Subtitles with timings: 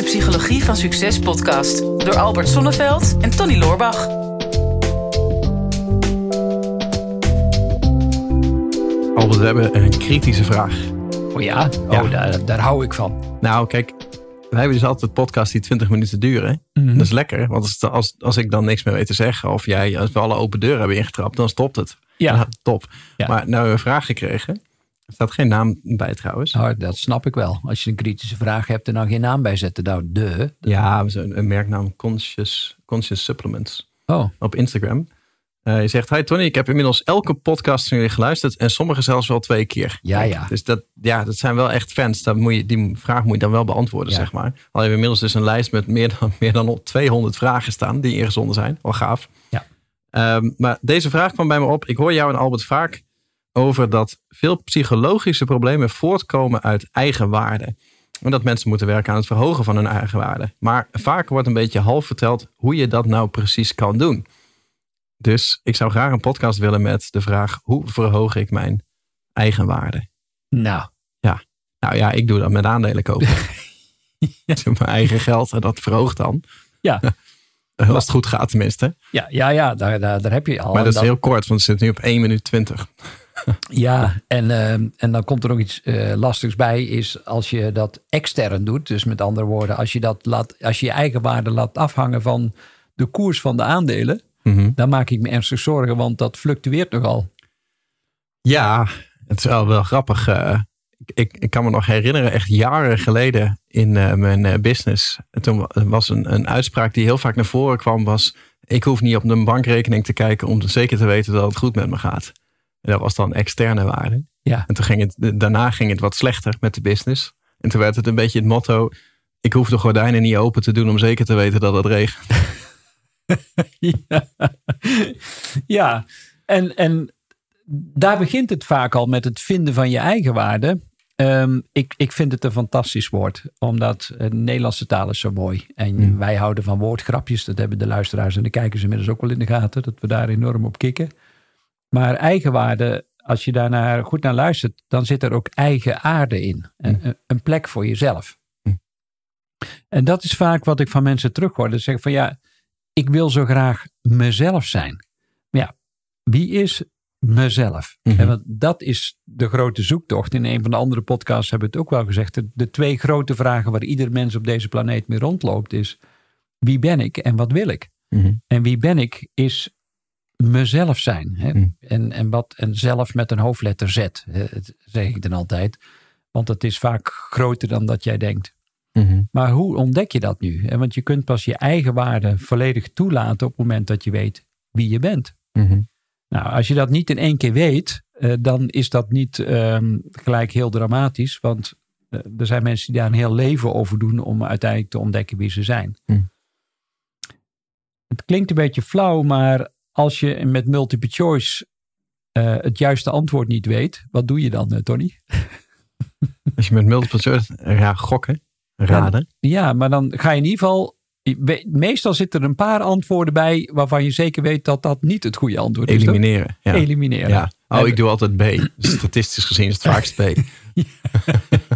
[0.00, 4.08] de Psychologie van Succes podcast door Albert Sonneveld en Tony Loorbach.
[9.14, 10.74] Albert, we hebben een kritische vraag.
[11.34, 11.68] Oh ja?
[11.86, 12.02] Oh, Ja.
[12.02, 13.38] Daar, daar hou ik van.
[13.40, 13.92] Nou, kijk,
[14.50, 16.62] wij hebben dus altijd podcasts die 20 minuten duren.
[16.72, 16.96] Mhm.
[16.96, 19.66] Dat is lekker, want als, als, als ik dan niks meer weet te zeggen, of
[19.66, 21.96] jij, als we alle open deuren hebben ingetrapt, dan stopt het.
[22.16, 22.48] Ja.
[22.62, 22.84] Top.
[23.16, 23.26] Ja.
[23.26, 24.60] Maar nou hebben we een vraag gekregen.
[25.10, 26.52] Er staat geen naam bij trouwens.
[26.52, 27.60] Nou, dat snap ik wel.
[27.62, 29.84] Als je een kritische vraag hebt en dan geen naam bij zetten.
[29.84, 30.54] Nou, de.
[30.60, 35.08] Ja, zijn een merknaam Conscious, Conscious Supplements Oh, op Instagram.
[35.62, 39.02] Eh, je zegt, hi Tony, ik heb inmiddels elke podcast van jullie geluisterd en sommige
[39.02, 39.98] zelfs wel twee keer.
[40.02, 40.46] Ja, ja.
[40.48, 42.22] Dus dat, ja, dat zijn wel echt fans.
[42.22, 44.18] Dat moet je, die vraag moet je dan wel beantwoorden, Ja.
[44.18, 44.42] zeg maar.
[44.44, 48.00] Al hebben we inmiddels dus een lijst met meer dan, meer dan 200 vragen staan
[48.00, 48.78] die ingezonden zijn.
[48.82, 49.28] Wel gaaf.
[49.48, 49.66] Ja.
[50.10, 51.84] Ehm, maar deze vraag kwam bij me op.
[51.84, 53.02] Ik hoor jou en Albert vaak
[53.52, 57.74] over dat veel psychologische problemen voortkomen uit eigenwaarde.
[58.20, 60.54] En dat mensen moeten werken aan het verhogen van hun eigenwaarde.
[60.58, 64.26] Maar vaak wordt een beetje half verteld hoe je dat nou precies kan doen.
[65.16, 68.84] Dus ik zou graag een podcast willen met de vraag: hoe verhoog ik mijn
[69.32, 70.08] eigenwaarde?
[71.20, 71.38] nou.
[71.80, 73.28] Nou ja, ik doe dat met aandelen kopen.
[74.46, 76.42] Met Mijn eigen geld en dat verhoogt dan.
[76.80, 77.00] Ja,
[77.76, 78.94] Als het goed gaat tenminste.
[79.10, 80.72] ja, ja, ja daar, daar, daar heb je al.
[80.72, 82.86] maar dat En is heel kort, want het zit nu op 1 minuut 20.
[83.70, 86.84] Ja, en, ehm, en dan komt er nog iets eh, lastigs bij.
[86.84, 88.86] Is als je dat extern doet.
[88.86, 92.22] Dus met andere woorden, als je, dat laat, als je je eigen waarde laat afhangen
[92.22, 92.52] van
[92.94, 94.22] de koers van de aandelen.
[94.42, 94.70] Mhm.
[94.74, 97.28] Dan maak ik me ernstig zorgen, want dat fluctueert nogal.
[98.40, 98.86] Ja,
[99.26, 100.28] het is wel, wel grappig.
[100.28, 100.60] eh,
[101.14, 105.18] ik, ik, kan me nog herinneren, echt jaren geleden in eh, mijn business.
[105.30, 108.04] En toen wa- was een, een uitspraak die heel vaak naar voren kwam.
[108.04, 111.56] Was, ik hoef niet op mijn bankrekening te kijken om zeker te weten dat het
[111.56, 112.32] goed met me gaat.
[112.80, 114.24] En dat was dan externe waarde.
[114.42, 114.64] Ja.
[114.66, 117.32] En toen ging het, daarna ging het wat slechter met de business.
[117.58, 118.88] En toen werd het een beetje het motto.
[119.40, 122.26] Ik hoef de gordijnen niet open te doen om zeker te weten dat het regent.
[124.08, 124.28] ja,
[125.66, 126.04] ja.
[126.46, 127.14] En, en
[127.94, 130.80] daar begint het vaak al met het vinden van je eigen waarde.
[131.16, 135.30] Ehm, ik, ik vind het een fantastisch woord, omdat eh, de Nederlandse taal is zo
[135.30, 135.66] mooi.
[135.74, 136.18] En Mm.
[136.18, 137.44] wij houden van woordgrapjes.
[137.44, 140.06] Dat hebben de luisteraars en de kijkers inmiddels ook wel in de gaten, dat we
[140.06, 141.08] daar enorm op kikken.
[141.94, 146.64] Maar eigenwaarde, als je daarnaar goed naar luistert, dan zit er ook eigen aarde in.
[146.76, 148.38] Een, een- een plek voor jezelf.
[148.62, 148.80] Mm.
[149.88, 151.68] En dat is vaak wat ik van mensen terughoor.
[151.68, 152.38] Dat ze zeggen van ja,
[152.92, 155.06] ik wil zo graag mezelf zijn.
[155.50, 155.76] Maar ja,
[156.22, 156.82] wie is
[157.18, 157.98] mezelf?
[158.02, 160.34] En want dat is de grote zoektocht.
[160.34, 162.34] In een van de andere podcasts hebben we het ook wel gezegd.
[162.34, 165.98] De, de twee grote vragen waar ieder mens op deze planeet mee rondloopt is...
[166.58, 167.88] Wie ben ik en wat wil ik?
[168.46, 169.74] En wie ben ik is
[170.40, 171.36] mezelf zijn.
[171.36, 171.52] Hè?
[171.52, 171.76] Mm.
[171.80, 174.06] En, en, wat, en zelf met een hoofdletter Z,
[174.78, 175.78] zeg ik dan altijd.
[176.30, 178.54] Want het is vaak groter dan dat jij denkt.
[178.92, 179.22] Mhm.
[179.30, 180.68] Maar hoe ontdek je dat nu?
[180.68, 184.44] Want je kunt pas je eigen waarde volledig toelaten op het moment dat je weet
[184.70, 185.34] wie je bent.
[185.52, 185.80] Mhm.
[186.28, 189.98] Nou, als je dat niet in één keer weet, eh, dan is dat niet ehm,
[190.10, 191.40] gelijk heel dramatisch.
[191.40, 191.72] Want
[192.08, 195.36] eh, er zijn mensen die daar een heel leven over doen om uiteindelijk te ontdekken
[195.36, 195.96] wie ze zijn.
[196.04, 196.20] Hm.
[198.06, 199.68] Het klinkt een beetje flauw, maar
[200.00, 201.66] als je met multiple choice
[202.32, 205.14] eh, het juiste antwoord niet weet, wat doe je dan, eh, Tony?
[206.56, 208.42] Als je met multiple choice, ja, gokken,
[208.76, 209.28] raden.
[209.38, 210.98] Ja, maar dan ga je in ieder geval.
[211.64, 215.36] Meestal zitten er een paar antwoorden bij waarvan je zeker weet dat dat niet het
[215.36, 216.02] goede antwoord is.
[216.02, 216.58] Elimineren.
[216.60, 216.74] Ja.
[216.74, 217.28] Elimineren.
[217.28, 217.50] Ja.
[217.68, 218.68] Oh, ik doe altijd B.
[218.76, 220.22] Dus statistisch gezien is het vaakst B.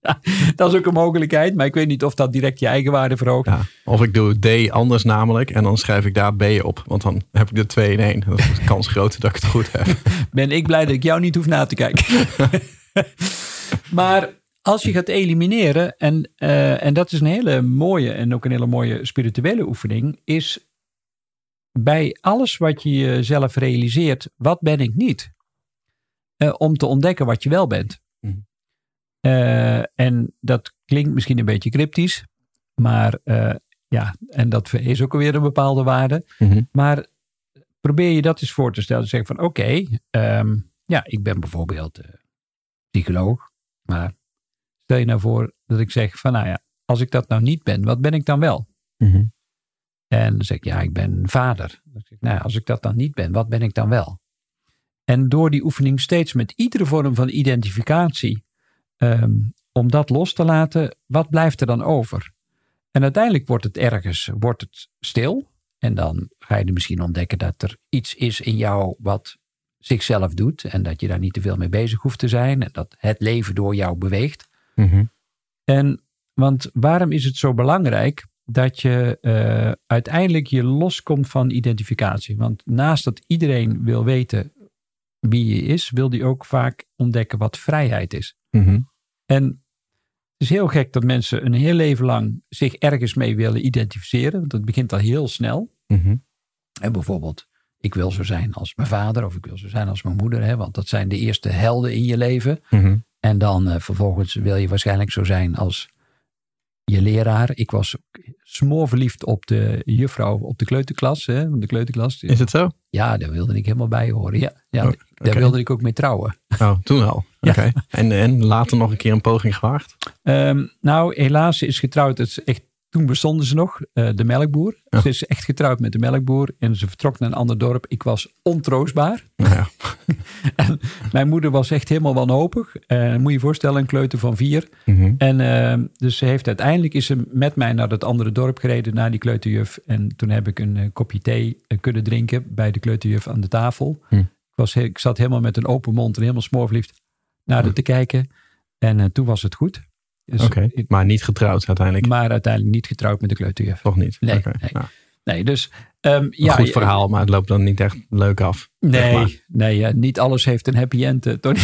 [0.56, 3.48] Dat is ook een mogelijkheid, maar ik weet niet of dat direct je eigenwaarde verhoogt.
[3.48, 3.60] Ja.
[3.84, 5.50] Of ik doe D anders namelijk.
[5.50, 6.82] En dan schrijf ik daar B op.
[6.86, 8.20] Want dan heb ik de 2 in 1.
[8.20, 9.86] Dat is de kans groter dat ik het goed heb.
[10.32, 12.26] Ben ik blij dat ik jou niet hoef na te kijken.
[14.00, 14.28] maar
[14.62, 18.50] als je gaat elimineren, en, eh, en dat is een hele mooie en ook een
[18.50, 20.70] hele mooie spirituele oefening, is
[21.72, 25.32] bij alles wat je jezelf realiseert, wat ben ik niet?
[26.36, 28.00] Eh, om te ontdekken wat je wel bent.
[28.20, 28.38] Mhm.
[29.20, 32.24] Eh, en dat klinkt misschien een beetje cryptisch,
[32.74, 33.54] maar eh,
[33.88, 36.24] ja, en dat is ook alweer een bepaalde waarde.
[36.38, 36.62] Mhm.
[36.72, 37.06] Maar
[37.80, 39.06] probeer je dat eens voor te stellen.
[39.06, 42.10] Zeg van oké, ehm, ja, ik ben bijvoorbeeld eh,
[42.90, 43.50] psycholoog.
[43.82, 44.12] Maar
[44.78, 47.62] stel je nou voor dat ik zeg van nou ja, als ik dat nou niet
[47.62, 48.68] ben, wat ben ik dan wel?
[48.96, 49.24] Mhm.
[50.06, 51.80] En dan zeg ik ja, ik ben vader.
[51.84, 54.20] Dan zeg ik, nou als ik dat dan niet ben, wat ben ik dan wel?
[55.04, 58.44] En door die oefening steeds met iedere vorm van identificatie,
[59.00, 59.32] ehm,
[59.72, 62.32] om dat los te laten, wat blijft er dan over?
[62.90, 65.48] En uiteindelijk wordt het ergens wordt het stil.
[65.78, 69.36] En dan ga je misschien ontdekken dat er iets is in jou wat
[69.78, 70.64] zichzelf doet.
[70.64, 72.62] En dat je daar niet te veel mee bezig hoeft te zijn.
[72.62, 74.48] En dat het leven door jou beweegt.
[74.74, 75.04] Mhm.
[75.64, 76.02] En
[76.34, 82.36] want waarom is het zo belangrijk dat je uh, uiteindelijk je loskomt van identificatie?
[82.36, 84.52] Want naast dat iedereen wil weten
[85.20, 88.36] wie je is, wil die ook vaak ontdekken wat vrijheid is.
[88.50, 88.80] Mhm.
[89.30, 93.66] En het is heel gek dat mensen een heel leven lang zich ergens mee willen
[93.66, 94.38] identificeren.
[94.38, 95.74] Want dat begint al heel snel.
[95.86, 96.16] Mhm.
[96.80, 97.48] En bijvoorbeeld,
[97.78, 100.42] ik wil zo zijn als mijn vader of ik wil zo zijn als mijn moeder.
[100.42, 102.60] Hè, want dat zijn de eerste helden in je leven.
[102.70, 102.96] Mhm.
[103.20, 105.88] En dan uh, vervolgens wil je waarschijnlijk zo zijn als
[106.84, 107.50] je leraar.
[107.54, 107.96] Ik was
[108.42, 111.26] smoorverliefd op de juffrouw op de kleuterklas.
[111.26, 112.22] Hè, de kleuterklas.
[112.22, 112.70] Is het zo?
[112.88, 114.38] Ja, daar wilde ik helemaal bij horen.
[114.38, 116.36] Ja, ja Oh, daar wilde ik ook mee trouwen.
[116.58, 117.24] Oh, toen al.
[117.40, 117.50] Ja.
[117.50, 117.72] Oké.
[117.88, 119.96] En, en later nog een keer een poging gewaagd?
[120.22, 122.18] Ehm, nou, helaas is getrouwd.
[122.18, 124.80] Het is echt, toen bestonden ze nog, eh, de melkboer.
[124.88, 125.00] Ja.
[125.00, 126.50] Ze is echt getrouwd met de melkboer.
[126.58, 127.86] En ze vertrok naar een ander dorp.
[127.88, 129.24] Ik was ontroostbaar.
[129.36, 129.68] Ja.
[131.12, 132.76] Mijn moeder was echt helemaal wanhopig.
[132.76, 134.68] Eh moet je je voorstellen, een kleuter van vier.
[134.84, 135.14] Mhm.
[135.18, 138.94] En ehm, dus ze heeft uiteindelijk is ze met mij naar het andere dorp gereden,
[138.94, 139.78] naar die kleuterjuf.
[139.86, 143.48] En toen heb ik een eh, kopje thee kunnen drinken bij de kleuterjuf aan de
[143.48, 144.02] tafel.
[144.08, 144.16] Hm.
[144.16, 146.99] Ik, was, ik zat helemaal met een open mond en helemaal smoorverliefd
[147.44, 147.72] naar Hm.
[147.72, 148.28] te kijken.
[148.78, 149.80] En eh, toen was het goed.
[150.24, 150.68] Dus Oké.
[150.88, 152.06] Maar niet getrouwd uiteindelijk?
[152.06, 153.80] maar uiteindelijk niet getrouwd met de kleuterjuf.
[153.80, 154.16] Toch niet?
[154.20, 154.70] Nee, nee.
[154.72, 154.84] Nou,
[155.24, 155.70] Nee, dus
[156.00, 156.54] um, een ja.
[156.54, 158.70] goed verhaal, maar het loopt dan niet echt leuk af.
[158.80, 159.42] zeg maar.
[159.46, 161.58] Nee, nee niet alles heeft een happy end, Tony.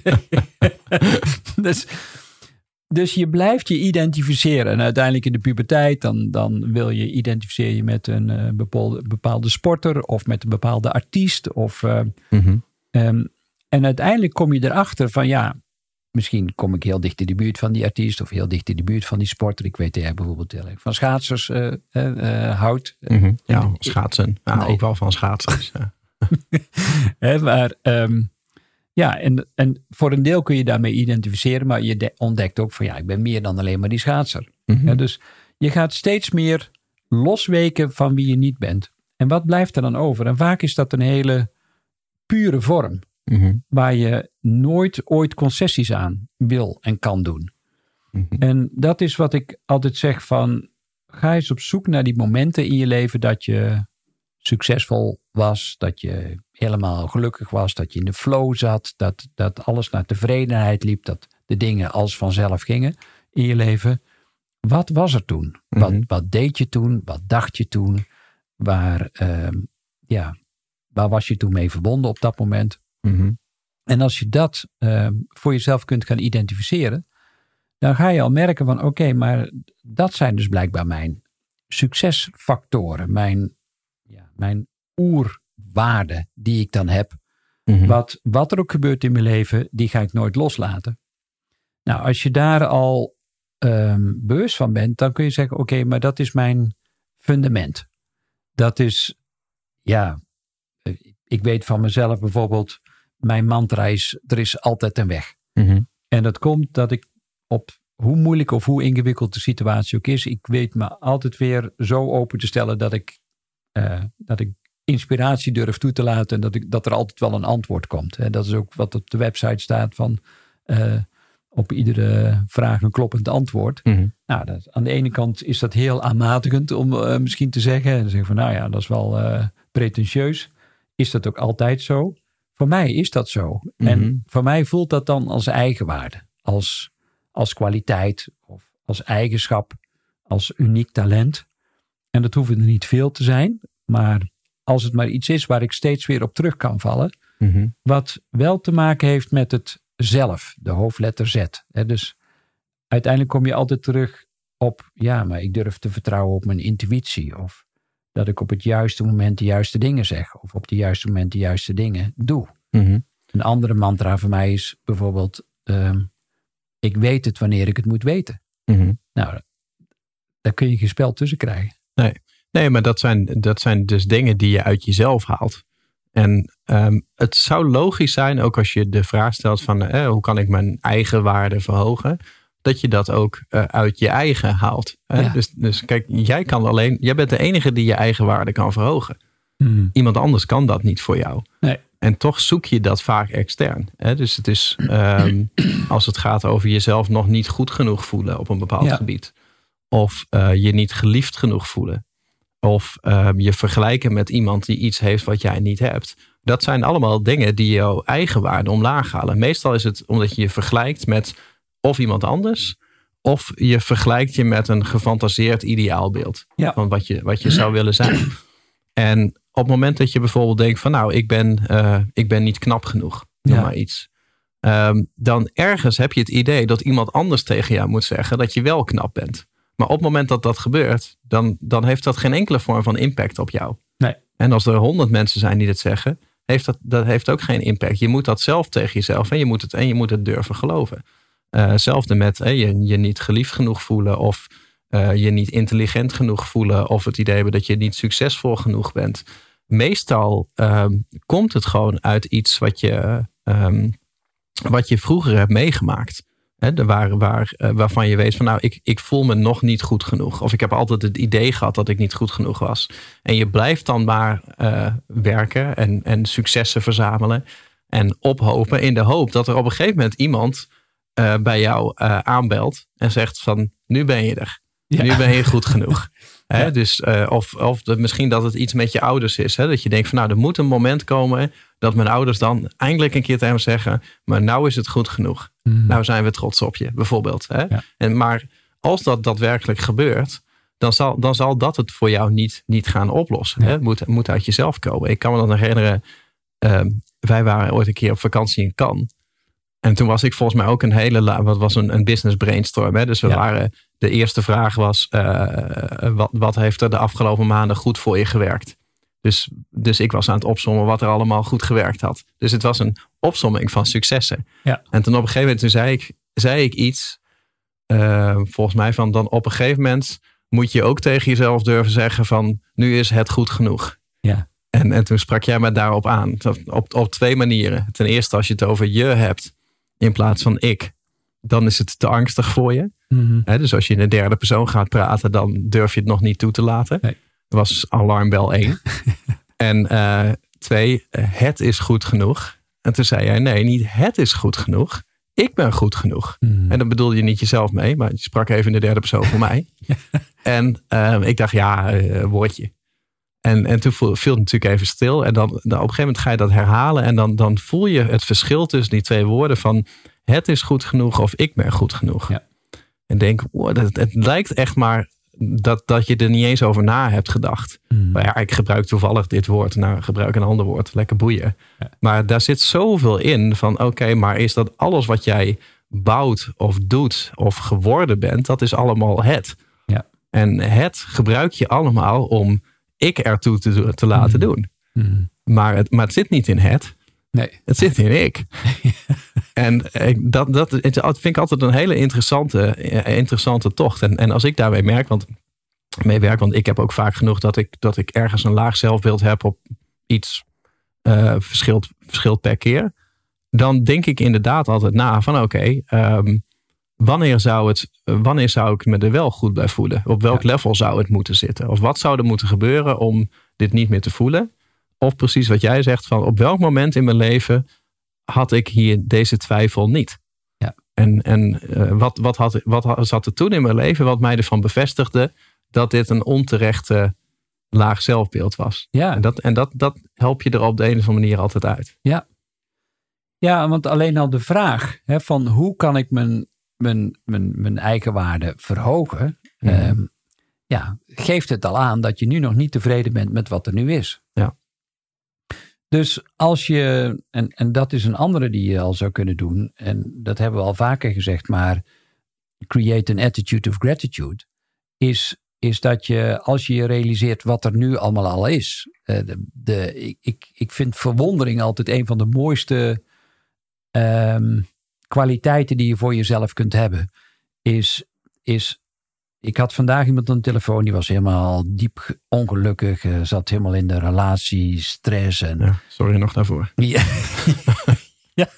[1.62, 1.86] dus,
[2.88, 4.72] dus je blijft je identificeren.
[4.72, 9.02] En uiteindelijk in de puberteit, dan, dan wil je identificeer je met een eh, bepaalde,
[9.08, 11.52] bepaalde sporter of met een bepaalde artiest.
[11.52, 11.82] Of,
[12.30, 12.56] Mhm.
[12.90, 13.24] ehm,
[13.70, 15.56] en uiteindelijk kom je erachter van ja,
[16.10, 18.76] misschien kom ik heel dicht in de buurt van die artiest of heel dicht in
[18.76, 19.64] de buurt van die sporter.
[19.66, 22.96] Ik weet dat jij bijvoorbeeld heel erg van schaatsers eh, houdt.
[23.00, 23.32] Mhm.
[23.44, 24.36] Ja, En- schaatsen.
[24.44, 24.68] Ja, Nee.
[24.68, 25.12] Ook wel van.
[27.18, 28.22] Hè, maar ehm,
[28.92, 32.72] ja, en, en voor een deel kun je daarmee identificeren, maar je de- ontdekt ook
[32.72, 34.48] van ja, ik ben meer dan alleen maar die schaatser.
[34.64, 34.96] Mhm.
[34.96, 35.20] Dus
[35.58, 36.70] je gaat steeds meer
[37.08, 38.92] losweken van wie je niet bent.
[39.16, 40.26] En wat blijft er dan over?
[40.26, 41.50] En vaak is dat een hele
[42.26, 43.56] pure vorm, Mhm.
[43.68, 47.52] waar je nooit ooit concessies aan wil en kan doen.
[48.10, 48.34] Mhm.
[48.38, 50.68] En dat is wat ik altijd zeg van,
[51.06, 53.86] ga eens op zoek naar die momenten in je leven dat je
[54.38, 59.64] succesvol was, dat je helemaal gelukkig was, dat je in de flow zat, dat, dat
[59.64, 62.94] alles naar tevredenheid liep, dat de dingen als vanzelf gingen
[63.30, 64.02] in je leven.
[64.60, 65.56] Wat was er toen?
[65.68, 66.02] wat, Mhm.
[66.06, 67.00] wat deed je toen?
[67.04, 68.04] Wat dacht je toen?
[68.56, 69.60] Waar, ehm,
[70.06, 70.36] ja,
[70.88, 72.80] waar was je toen mee verbonden op dat moment?
[73.00, 73.32] Mhm.
[73.84, 77.06] En als je dat ehm, voor jezelf kunt gaan identificeren,
[77.78, 79.50] dan ga je al merken van oké, maar
[79.82, 81.22] dat zijn dus blijkbaar mijn
[81.68, 83.56] succesfactoren, mijn,
[84.02, 87.12] ja, mijn oerwaarden die ik dan heb.
[87.64, 87.86] Mhm.
[87.86, 90.98] Wat, wat er ook gebeurt in mijn leven, die ga ik nooit loslaten.
[91.82, 93.16] Nou, als je daar al
[93.58, 96.74] ehm, bewust van bent, dan kun je zeggen: Oké, maar dat is mijn
[97.16, 97.86] fundament.
[98.52, 99.14] Dat is,
[99.80, 100.20] ja,
[100.82, 100.94] eh,
[101.30, 102.80] ik weet van mezelf bijvoorbeeld,
[103.16, 105.34] mijn mantra is: er is altijd een weg.
[105.52, 105.80] Mhm.
[106.08, 107.06] En dat komt dat ik
[107.46, 111.72] op hoe moeilijk of hoe ingewikkeld de situatie ook is, ik weet me altijd weer
[111.76, 113.18] zo open te stellen dat ik,
[113.72, 114.50] eh, dat ik
[114.84, 118.16] inspiratie durf toe te laten en dat, ik, dat er altijd wel een antwoord komt.
[118.16, 118.30] Hè.
[118.30, 120.18] Dat is ook wat op de website staat van
[120.62, 120.96] eh,
[121.48, 123.84] op iedere vraag een kloppend antwoord.
[123.84, 124.06] Mhm.
[124.26, 127.92] Nou, dat, aan de ene kant is dat heel aanmatigend om eh, misschien te zeggen.
[127.92, 129.18] En dan zeggen van nou ja, dat is wel
[129.72, 130.50] pretentieus.
[131.00, 132.14] Is dat ook altijd zo?
[132.52, 133.60] Voor mij is dat zo.
[133.76, 133.88] Mhm.
[133.88, 136.22] En voor mij voelt dat dan als eigenwaarde.
[136.42, 136.90] Als,
[137.30, 139.72] als kwaliteit of als eigenschap.
[140.22, 141.46] Als uniek talent.
[142.10, 143.60] En dat hoeft er niet veel te zijn.
[143.84, 144.30] Maar
[144.64, 147.18] als het maar iets is waar ik steeds weer op terug kan vallen.
[147.38, 147.68] Mhm.
[147.82, 151.44] Wat wel te maken heeft met het zelf, de hoofdletter Z.
[151.70, 152.16] Hè, dus
[152.88, 154.24] uiteindelijk kom je altijd terug
[154.56, 157.38] op, ja, maar ik durf te vertrouwen op mijn intuïtie.
[157.38, 157.66] Of
[158.20, 160.34] dat ik op het juiste moment de juiste dingen zeg.
[160.34, 162.48] Of op het juiste moment de juiste dingen doe.
[162.70, 162.98] Mhm.
[163.26, 166.00] Een andere mantra voor mij is bijvoorbeeld, ehm,
[166.78, 168.42] ik weet het wanneer ik het moet weten.
[168.64, 168.92] Mhm.
[169.12, 169.38] Nou,
[170.40, 171.76] daar kun je geen spel tussen krijgen.
[172.50, 175.64] Nee, maar dat zijn, dat zijn dus dingen die je uit jezelf haalt.
[176.12, 180.20] En ehm, het zou logisch zijn, ook als je de vraag stelt van eh, hoe
[180.20, 182.18] kan ik mijn eigen waarde verhogen,
[182.62, 184.96] dat je dat ook eh, uit je eigen haalt.
[185.06, 185.20] hè?
[185.20, 185.28] Ja.
[185.28, 188.72] Dus, dus kijk, jij kan alleen, jij bent de enige die je eigen waarde kan
[188.72, 189.16] verhogen.
[189.92, 191.42] Iemand anders kan dat niet voor jou.
[191.60, 191.78] Nee.
[191.98, 193.88] En toch zoek je dat vaak extern.
[193.96, 194.14] Hè?
[194.14, 195.42] Dus het is, ehm,
[195.88, 198.96] als het gaat over jezelf nog niet goed genoeg voelen op een bepaald Ja.
[198.96, 199.32] gebied.
[199.88, 202.04] Of eh, je niet geliefd genoeg voelen.
[202.60, 206.16] Of ehm, je vergelijken met iemand die iets heeft wat jij niet hebt.
[206.42, 209.38] Dat zijn allemaal dingen die jouw eigen waarde omlaag halen.
[209.38, 211.34] Meestal is het omdat je je vergelijkt met
[211.80, 212.76] of iemand anders.
[213.22, 216.72] of je vergelijkt je met een gefantaseerd ideaalbeeld Ja.
[216.72, 218.28] van wat je, wat je zou willen zijn.
[218.92, 222.42] En op het moment dat je bijvoorbeeld denkt van nou, ik ben, eh, ik ben
[222.42, 223.62] niet knap genoeg, noem Ja.
[223.62, 224.08] maar iets.
[224.60, 228.52] Ehm, dan ergens heb je het idee dat iemand anders tegen jou moet zeggen dat
[228.54, 229.46] je wel knap bent.
[229.76, 232.96] Maar op het moment dat dat gebeurt, dan, dan heeft dat geen enkele vorm van
[232.96, 233.74] impact op jou.
[233.96, 234.14] Nee.
[234.36, 237.60] En als er honderd mensen zijn die dit zeggen, heeft dat, dat heeft ook geen
[237.60, 237.98] impact.
[237.98, 240.54] Je moet dat zelf tegen jezelf en je moet het, en je moet het durven
[240.54, 241.02] geloven.
[241.50, 244.46] Eh, hetzelfde met je, je niet geliefd genoeg voelen of
[244.90, 248.92] eh, je niet intelligent genoeg voelen of het idee hebben dat je niet succesvol genoeg
[248.92, 249.24] bent.
[249.66, 253.90] Meestal ehm, komt het gewoon uit iets wat je, ehm,
[254.68, 256.22] wat je vroeger hebt meegemaakt.
[256.56, 259.62] Hè, de waar, waar, eh, waarvan je weet van nou, ik, ik voel me nog
[259.62, 260.40] niet goed genoeg.
[260.40, 262.90] Of ik heb altijd het idee gehad dat ik niet goed genoeg was.
[263.22, 267.44] En je blijft dan maar eh, werken en, en successen verzamelen.
[267.88, 270.68] En ophopen in de hoop dat er op een gegeven moment iemand
[271.14, 272.86] eh, bij jou eh, aanbelt.
[272.96, 274.60] En zegt van nu ben je er.
[274.86, 275.02] Ja.
[275.02, 276.08] Nu ben je goed genoeg.
[276.46, 276.70] Hè.
[276.70, 279.56] Dus, eh, of of misschien dat het iets met je ouders is.
[279.56, 279.68] Hè?
[279.68, 283.14] Dat je denkt van nou, er moet een moment komen dat mijn ouders dan eindelijk
[283.14, 284.02] een keer tegen me zeggen.
[284.24, 285.50] Maar nou is het goed genoeg.
[285.62, 285.86] Mm.
[285.86, 287.48] Nou zijn we trots op je, bijvoorbeeld.
[287.48, 287.62] Hè?
[287.62, 287.82] Ja.
[287.96, 288.42] En, maar
[288.80, 290.42] als dat daadwerkelijk gebeurt,
[290.78, 293.62] dan zal, dan zal dat het voor jou niet, niet gaan oplossen.
[293.62, 295.10] Het moet, moet uit jezelf komen.
[295.10, 296.02] Ik kan me dan herinneren,
[296.58, 296.90] ehm,
[297.20, 299.14] wij waren ooit een keer op vakantie in Cannes.
[299.80, 302.96] En toen was ik volgens mij ook een hele, wat was een, een business brainstorm.
[302.96, 303.06] Hè?
[303.06, 303.34] Dus we Ja.
[303.34, 308.18] waren, de eerste vraag was, eh, wat, wat heeft er de afgelopen maanden goed voor
[308.18, 308.76] je gewerkt?
[309.20, 312.24] Dus, dus ik was aan het opzommen wat er allemaal goed gewerkt had.
[312.36, 314.46] Dus het was een opsomming van successen.
[314.62, 314.82] Ja.
[314.90, 317.18] En toen op een gegeven moment toen zei, ik, zei ik iets,
[317.86, 320.18] eh, volgens mij van dan op een gegeven moment
[320.48, 323.96] moet je ook tegen jezelf durven zeggen van nu is het goed genoeg.
[324.20, 324.48] Ja.
[324.70, 326.34] En, en toen sprak jij me daarop aan.
[326.64, 327.86] Op, op twee manieren.
[327.92, 329.58] Ten eerste als je het over je hebt
[330.00, 330.92] in plaats van ik.
[331.40, 332.90] Dan is het te angstig voor je.
[333.08, 333.58] Mhm.
[333.58, 336.38] Dus als je in de derde persoon gaat praten, dan durf je het nog niet
[336.38, 336.98] toe te laten.
[337.02, 337.16] Nee.
[337.48, 338.80] Dat was alarmbel één.
[339.56, 342.58] en eh, twee, het is goed genoeg.
[342.80, 345.02] En toen zei jij, nee, niet het is goed genoeg.
[345.34, 346.36] Ik ben goed genoeg.
[346.40, 346.70] Mhm.
[346.70, 349.24] En dan bedoelde je niet jezelf mee, maar je sprak even in de derde persoon
[349.24, 349.66] voor mij.
[350.42, 352.72] En eh, ik dacht, ja, eh, woordje.
[353.40, 355.26] En, en toen viel, het natuurlijk even stil.
[355.26, 357.02] En dan, dan op een gegeven moment ga je dat herhalen.
[357.02, 359.86] En dan, dan voel je het verschil tussen die twee woorden van
[360.24, 362.28] het is goed genoeg of ik ben goed genoeg.
[362.28, 362.42] Ja.
[363.06, 366.82] En denk, wow, dat, het lijkt echt maar dat, dat je er niet eens over
[366.82, 367.80] na hebt gedacht.
[367.88, 368.10] Mhm.
[368.10, 369.76] Maar ja, ik gebruik toevallig dit woord.
[369.76, 370.94] Nou, gebruik een ander woord.
[370.94, 371.56] Lekker boeien.
[371.78, 371.90] Ja.
[371.98, 376.78] Maar daar zit zoveel in van oké, maar is dat alles wat jij bouwt of
[376.78, 379.56] doet of geworden bent, dat is allemaal het.
[379.86, 380.06] Ja.
[380.30, 382.62] En het gebruik je allemaal om
[383.00, 384.48] ik ertoe te, te laten Mhm.
[384.48, 384.70] doen.
[384.92, 385.22] Mhm.
[385.44, 386.96] Maar het, maar het zit niet in het.
[387.30, 387.60] Nee.
[387.64, 388.44] Het zit in ik.
[389.52, 394.02] en ik, dat, dat, het vind ik altijd een hele interessante, eh, interessante tocht.
[394.02, 395.26] En, en als ik daarmee merk, want,
[396.04, 398.76] mee werk, want ik heb ook vaak genoeg dat ik, dat ik ergens een laag
[398.76, 399.58] zelfbeeld heb op
[400.06, 400.44] iets
[401.02, 402.92] eh, verschilt, verschilt per keer.
[403.50, 406.38] Dan denk ik inderdaad altijd na van oké, ehm,
[407.04, 410.02] wanneer, zou het, wanneer zou ik me er wel goed bij voelen?
[410.04, 411.68] Op welk level zou het moeten zitten?
[411.68, 414.52] Of wat zou er moeten gebeuren om dit niet meer te voelen?
[414.98, 417.66] Of precies wat jij zegt van op welk moment in mijn leven
[418.24, 420.18] had ik hier deze twijfel niet?
[420.56, 420.74] Ja.
[420.94, 424.20] En, en eh, wat, wat, had, wat had- zat er toen in mijn leven wat
[424.20, 425.32] mij ervan bevestigde
[425.70, 427.14] dat dit een onterechte
[427.68, 428.88] laag zelfbeeld was?
[428.90, 429.14] Ja.
[429.14, 431.64] En, dat, en dat, dat help je er op de een of andere manier altijd
[431.64, 431.98] uit.
[433.38, 436.48] Ja, want alleen al de vraag hè, van hoe kan ik mijn,
[436.80, 439.74] mijn, mijn, mijn eigenwaarde verhogen, Mhm.
[439.74, 440.06] ehm,
[440.66, 443.72] ja, geeft het al aan dat je nu nog niet tevreden bent met wat er
[443.72, 444.22] nu is.
[444.32, 444.56] Ja.
[445.88, 449.70] Dus als je, en, en dat is een andere die je al zou kunnen doen,
[449.74, 451.84] en dat hebben we al vaker gezegd, maar
[452.66, 454.44] create an attitude of gratitude,
[454.96, 458.88] is, is dat je als je je realiseert wat er nu allemaal al is.
[459.02, 463.02] eh, de, de, ik, ik, ik vind verwondering altijd een van de mooiste
[463.90, 464.60] ehm,
[465.14, 467.10] kwaliteiten die je voor jezelf kunt hebben.
[467.62, 468.04] Is,
[468.42, 468.80] is,
[469.40, 473.48] ik had vandaag iemand aan de telefoon, die was helemaal diep ge- ongelukkig, eh, zat
[473.48, 476.72] helemaal in de relatie, stress en Ja, sorry nog daarvoor.
[476.94, 477.02] ja.
[478.34, 478.48] ja.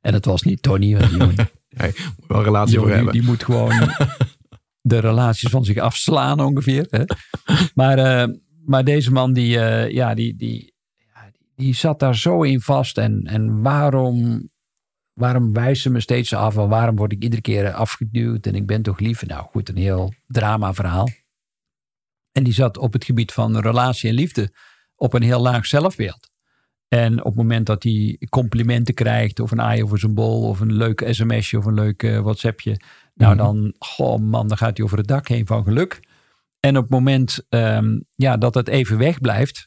[0.00, 1.34] En het was niet Tony, want die, moet-
[1.74, 3.12] Hey, moet wel een relatie voor hebben.
[3.12, 3.70] die moet gewoon
[4.80, 6.86] de relaties van zich afslaan ongeveer.
[6.90, 7.04] Hè?
[7.74, 8.34] Maar, eh,
[8.66, 10.74] maar deze man die, eh, ja, die, die,
[11.56, 12.98] die zat daar zo in vast.
[12.98, 14.48] En, en waarom,
[15.14, 16.56] waarom wijst ze me steeds af?
[16.56, 18.46] En waarom word ik iedere keer afgeduwd?
[18.46, 19.26] En ik ben toch lief?
[19.26, 21.08] Nou goed, een heel drama verhaal.
[22.32, 24.52] En die zat op het gebied van relatie en liefde
[24.96, 26.30] op een heel laag zelfbeeld.
[26.88, 30.60] En op het moment dat hij complimenten krijgt, of een aai over zijn bol, of
[30.60, 32.80] een leuk sms'je of een leuk uh, WhatsAppje,
[33.14, 33.44] nou Mhm.
[33.44, 36.00] dan, goh man, dan gaat hij over het dak heen van geluk.
[36.60, 39.66] En op het moment ehm, ja, dat het even wegblijft,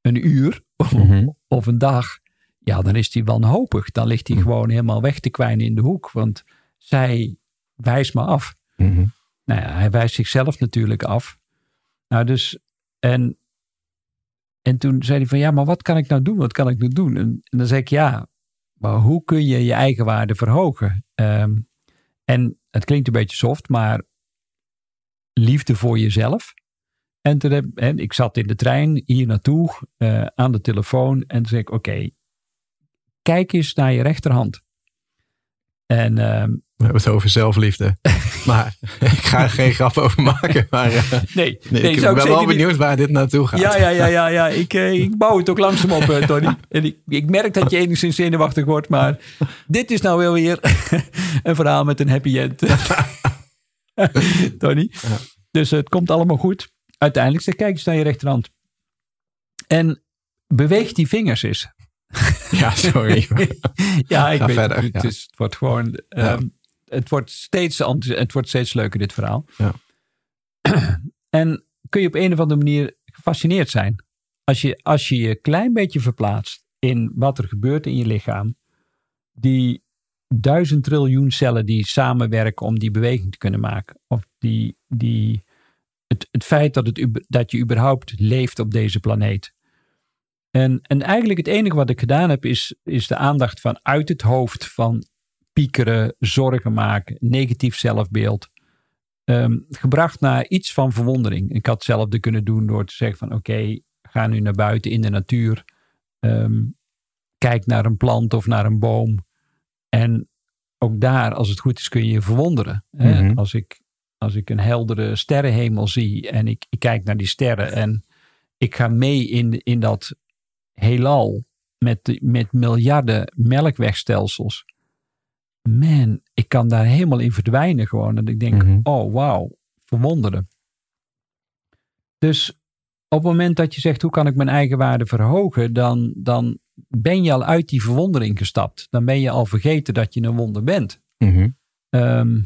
[0.00, 1.28] een uur of, Mhm.
[1.48, 2.06] of een dag,
[2.64, 3.90] ja, dan is hij wanhopig.
[3.90, 4.46] Dan ligt hij Mhm.
[4.46, 6.44] gewoon helemaal weg te kwijnen in de hoek, want
[6.78, 7.36] zij
[7.74, 8.54] wijst me af.
[8.76, 9.04] Mhm.
[9.44, 11.38] Nou ja, hij wijst zichzelf natuurlijk af.
[12.08, 12.58] Nou, dus,
[12.98, 13.38] en,
[14.62, 16.36] en toen zei hij van, ja, maar wat kan ik nou doen?
[16.36, 17.16] Wat kan ik nou doen?
[17.16, 18.26] En, en dan zei ik, ja,
[18.72, 21.04] maar hoe kun je je eigen waarde verhogen?
[21.14, 21.60] Ehm,
[22.24, 24.02] en het klinkt een beetje soft, maar
[25.32, 26.54] liefde voor jezelf.
[27.20, 31.22] En, toen heb, en ik zat in de trein hier naartoe, eh, aan de telefoon.
[31.22, 32.10] En toen zei ik, oké,
[33.22, 34.60] kijk eens naar je rechterhand.
[35.86, 37.96] En ehm, We hebben het over zelfliefde.
[38.46, 40.66] maar ik ga er geen grap over maken.
[40.70, 43.60] Maar eh, nee, nee, nee, ik ben wel niet- benieuwd waar dit naartoe gaat.
[43.60, 44.48] Ja, ja, ja, ja, ja.
[44.48, 46.56] Ik, eh, ik bouw het ook langzaam op, eh, Tony.
[46.68, 49.18] En ik, ik merk dat je enigszins zenuwachtig wordt, maar
[49.66, 50.58] dit is nou wel weer
[51.42, 52.62] een verhaal met een happy end.
[54.58, 54.90] Tony.
[54.90, 55.16] Ja.
[55.50, 56.70] Dus het komt allemaal goed.
[56.98, 58.50] Uiteindelijk zeg kijk eens naar je rechterhand.
[59.66, 60.02] En
[60.46, 61.68] beweeg die vingers eens.
[62.60, 63.28] Ja, sorry.
[64.06, 64.92] ja, ik Ga weet verder, het.
[64.92, 65.02] ja.
[65.02, 66.00] is- het wordt gewoon...
[66.08, 66.32] Ja.
[66.36, 66.48] ehm,
[66.84, 67.78] het, wordt steeds,
[68.08, 69.44] het wordt steeds leuker, dit verhaal.
[69.56, 69.74] Ja.
[71.30, 74.04] en kun je op een of andere manier gefascineerd zijn.
[74.44, 78.06] Als je, als je je een klein beetje verplaatst in wat er gebeurt in je
[78.06, 78.56] lichaam.
[79.32, 79.82] Die
[80.34, 84.00] duizend triljoen cellen die samenwerken om die beweging te kunnen maken.
[84.06, 85.42] Of die, die,
[86.06, 89.52] het, het feit dat, het, dat je überhaupt leeft op deze planeet.
[90.52, 94.08] En, en eigenlijk het enige wat ik gedaan heb is, is de aandacht van uit
[94.08, 95.04] het hoofd van
[95.52, 98.50] piekeren, zorgen maken, negatief zelfbeeld.
[99.24, 101.50] ehm, gebracht naar iets van verwondering.
[101.50, 105.00] Ik had hetzelfde kunnen doen door te zeggen van oké, ga nu naar buiten in
[105.00, 105.64] de natuur.
[106.20, 106.62] Ehm,
[107.38, 109.18] kijk naar een plant of naar een boom.
[109.88, 110.28] En
[110.78, 112.84] ook daar, als het goed is, kun je je verwonderen.
[112.96, 113.22] Hè?
[113.22, 113.38] Mhm.
[113.38, 113.80] Als, ik,
[114.18, 118.04] als ik een heldere sterrenhemel zie en ik, ik kijk naar die sterren en
[118.58, 120.14] ik ga mee in, in dat
[120.74, 121.44] heelal
[121.78, 124.64] met, met miljarden melkwegstelsels.
[125.68, 128.16] Man, ik kan daar helemaal in verdwijnen gewoon.
[128.16, 128.80] En ik denk, Mhm.
[128.82, 129.50] oh wauw,
[129.84, 130.48] verwonderen.
[132.18, 132.50] Dus
[133.08, 135.72] op het moment dat je zegt, hoe kan ik mijn eigen waarde verhogen?
[135.72, 136.58] Dan, dan
[136.88, 138.86] ben je al uit die verwondering gestapt.
[138.90, 141.00] Dan ben je al vergeten dat je een wonder bent.
[141.18, 141.50] Mhm.
[141.88, 142.40] Ehm,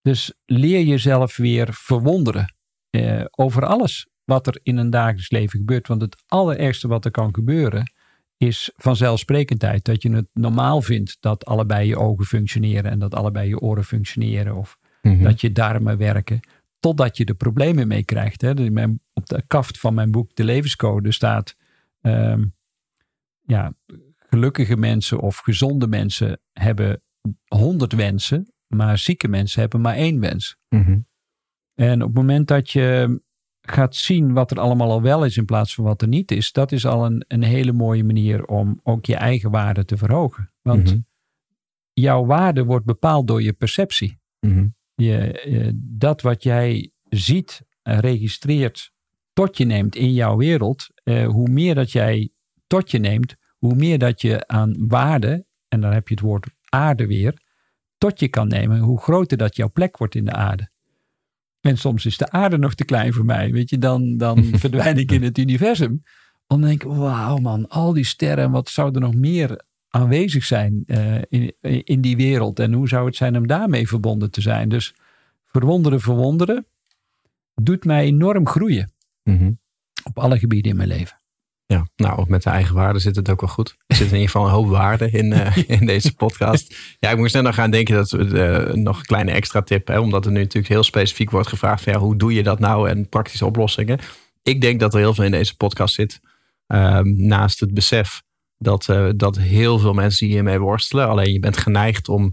[0.00, 2.54] dus leer jezelf weer verwonderen
[2.90, 5.88] eh, over alles wat er in een dagelijks leven gebeurt.
[5.88, 7.92] Want het allerergste wat er kan gebeuren
[8.36, 9.84] is vanzelfsprekendheid.
[9.84, 13.84] Dat je het normaal vindt dat allebei je ogen functioneren en dat allebei je oren
[13.84, 14.56] functioneren.
[14.56, 15.22] Of Mhm.
[15.22, 16.40] dat je darmen werken.
[16.80, 18.40] Totdat je er problemen mee krijgt.
[18.40, 18.70] Hè.
[18.70, 21.56] Mijn- Op de kaft van mijn boek De Levenscode staat...
[22.00, 22.44] ehm,
[23.42, 23.74] ja,
[24.18, 27.02] gelukkige mensen of gezonde mensen hebben
[27.48, 28.52] honderd wensen.
[28.66, 30.56] Maar zieke mensen hebben maar één wens.
[30.68, 30.98] Mhm.
[31.74, 33.20] En op het moment dat je
[33.62, 36.52] gaat zien wat er allemaal al wel is in plaats van wat er niet is,
[36.52, 40.52] dat is al een, een hele mooie manier om ook je eigen waarde te verhogen.
[40.62, 40.98] Want Mhm.
[41.92, 44.20] jouw waarde wordt bepaald door je perceptie.
[44.40, 44.66] Mhm.
[44.94, 48.92] Je, eh, dat wat jij ziet, en registreert,
[49.32, 52.30] tot je neemt in jouw wereld, eh, hoe meer dat jij
[52.66, 56.46] tot je neemt, hoe meer dat je aan waarde, en dan heb je het woord
[56.68, 57.40] aarde weer,
[57.98, 60.70] tot je kan nemen, hoe groter dat jouw plek wordt in de aarde.
[61.62, 64.96] En soms is de aarde nog te klein voor mij, weet je, dan, dan verdwijn
[64.98, 66.02] ik in het universum.
[66.46, 70.82] Dan denk ik, wauw man, al die sterren, wat zou er nog meer aanwezig zijn
[70.86, 72.58] eh, in, in die wereld?
[72.58, 74.68] En hoe zou het zijn om daarmee verbonden te zijn?
[74.68, 74.94] Dus
[75.46, 76.66] verwonderen, verwonderen,
[77.54, 78.92] doet mij enorm groeien
[79.24, 79.52] Mhm.
[80.04, 81.16] op alle gebieden in mijn leven.
[81.72, 83.76] Ja, nou, met de eigen waarde zit het ook wel goed.
[83.86, 86.76] Er zit in ieder geval een hoop waarde in, eh, in deze podcast.
[86.98, 89.88] Ja, ik moest net nog gaan denken dat we eh, nog een kleine extra tip,
[89.88, 92.58] hè, omdat er nu natuurlijk heel specifiek wordt gevraagd van ja, hoe doe je dat
[92.58, 93.98] nou en praktische oplossingen.
[94.42, 96.20] Ik denk dat er heel veel in deze podcast zit.
[96.66, 98.22] Ehm, naast het besef
[98.58, 101.08] dat, eh, dat heel veel mensen hiermee worstelen.
[101.08, 102.32] Alleen je bent geneigd om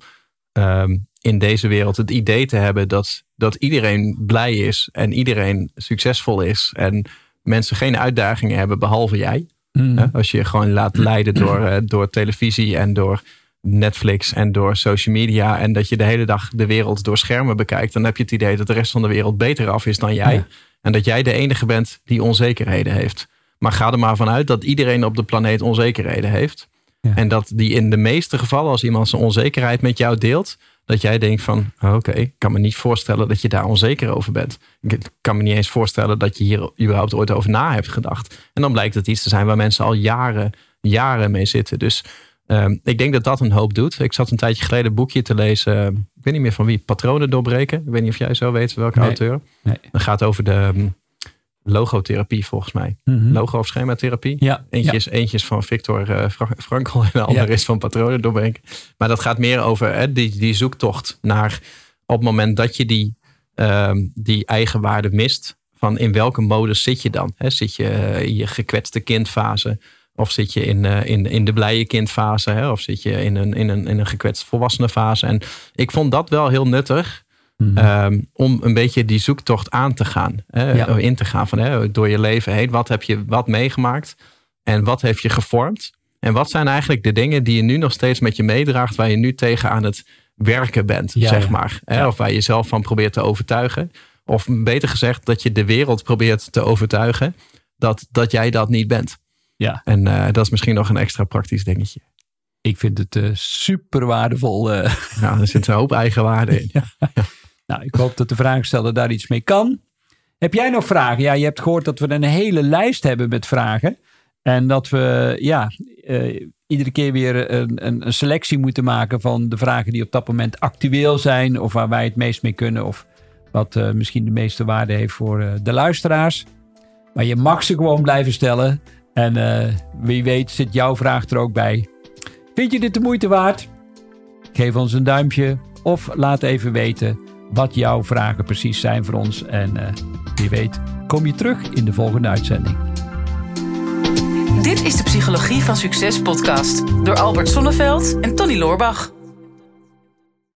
[0.52, 5.72] ehm, in deze wereld het idee te hebben dat, dat iedereen blij is en iedereen
[5.76, 6.74] succesvol is.
[6.76, 7.10] En
[7.50, 9.48] mensen geen uitdagingen hebben behalve jij.
[9.72, 10.06] Hè?
[10.14, 13.22] Als je je gewoon laat leiden door, eh, door televisie en door
[13.62, 15.60] Netflix en door social media.
[15.60, 17.94] En dat je de hele dag de wereld door schermen bekijkt.
[17.94, 20.14] Dan heb je het idee dat de rest van de wereld beter af is dan
[20.14, 20.34] jij.
[20.34, 20.48] Ja.
[20.82, 23.28] En dat jij de enige bent die onzekerheden heeft.
[23.58, 26.70] Maar ga er maar vanuit dat iedereen op de planeet onzekerheden heeft.
[27.02, 27.16] Ja.
[27.16, 31.02] En dat die in de meeste gevallen, als iemand zijn onzekerheid met jou deelt, dat
[31.02, 34.32] jij denkt van, oh, oké, ik kan me niet voorstellen dat je daar onzeker over
[34.32, 34.58] bent.
[34.82, 38.50] Ik kan me niet eens voorstellen dat je hier überhaupt ooit over na hebt gedacht.
[38.54, 41.80] En dan blijkt het iets te zijn waar mensen al jaren jaren mee zitten.
[41.80, 42.04] Dus
[42.46, 44.00] ehm, ik denk dat dat een hoop doet.
[44.00, 45.88] Ik zat een tijdje geleden een boekje te lezen.
[46.16, 46.78] Ik weet niet meer van wie.
[46.78, 47.78] Patronen doorbreken.
[47.80, 49.08] Ik weet niet of jij zo weet welke Nee.
[49.08, 49.40] auteur.
[49.64, 49.78] Nee.
[49.92, 50.96] Het gaat over de um,
[51.70, 52.98] logotherapie volgens mij.
[53.04, 53.32] Mhm.
[53.32, 54.36] Logo- of schematherapie.
[54.40, 54.98] Ja, Eentje, ja.
[54.98, 57.54] is, eentje is van Victor eh, Fra- Frankl en de andere Ja.
[57.54, 58.62] is van patronen doorbreken.
[58.98, 61.60] Maar dat gaat meer over hè, die, die zoektocht naar
[62.06, 63.18] op het moment dat je die,
[63.56, 65.58] ehm, die eigen waarde mist.
[65.76, 67.32] Van in welke modus zit je dan?
[67.36, 67.50] Hè?
[67.50, 69.80] Zit je eh, in je gekwetste kindfase?
[70.16, 72.50] Of zit je in, eh, in, in de blije kindfase?
[72.50, 72.70] Hè?
[72.72, 75.26] Of zit je in een, in, een, in een gekwetst volwassene fase?
[75.26, 75.42] En
[75.76, 77.24] ik vond dat wel heel nuttig.
[77.64, 77.78] Mhm.
[77.78, 80.36] Ehm, om een beetje die zoektocht aan te gaan.
[80.48, 80.88] Hè, Ja.
[80.88, 82.70] In te gaan van hè, door je leven heen.
[82.70, 84.16] Wat heb je wat meegemaakt?
[84.64, 85.92] En wat heeft je gevormd?
[86.20, 89.10] En wat zijn eigenlijk de dingen die je nu nog steeds met je meedraagt, waar
[89.10, 91.50] je nu tegen aan het werken bent, Ja, zeg ja.
[91.50, 91.80] maar.
[91.86, 91.98] Hè?
[91.98, 92.08] Ja.
[92.08, 93.92] Of waar je zelf van probeert te overtuigen.
[94.26, 97.36] Of beter gezegd, dat je de wereld probeert te overtuigen
[97.78, 99.18] dat, dat jij dat niet bent.
[99.56, 99.82] Ja.
[99.84, 102.00] En eh, dat is misschien nog een extra praktisch dingetje.
[102.62, 104.72] Ik vind het eh, super waardevol.
[104.74, 104.94] eh.
[105.22, 106.72] Nou, er zit een hoop eigenwaarde in.
[107.70, 109.80] nou, ik hoop dat de vraagsteller daar iets mee kan.
[110.38, 111.24] Heb jij nog vragen?
[111.24, 113.98] Ja, je hebt gehoord dat we een hele lijst hebben met vragen.
[114.42, 115.72] En dat we ja,
[116.04, 120.28] eh, iedere keer weer een, een, selectie moeten maken van de vragen die op dat
[120.28, 121.60] moment actueel zijn.
[121.62, 122.86] Of waar wij het meest mee kunnen.
[122.86, 123.08] Of
[123.52, 126.46] wat eh, misschien de meeste waarde heeft voor eh, de luisteraars.
[127.14, 128.82] Maar je mag ze gewoon blijven stellen.
[129.14, 129.34] En
[130.02, 131.88] wie weet zit jouw vraag er ook bij.
[132.56, 133.68] Vind je dit de moeite waard?
[134.54, 139.46] Geef ons een duimpje of laat even weten wat jouw vragen precies zijn voor ons.
[139.46, 139.94] En eh,
[140.36, 142.78] wie weet kom je terug in de volgende uitzending.
[144.62, 149.12] Dit is de Psychologie van Succes podcast door Albert Sonneveld en Tony Loorbach.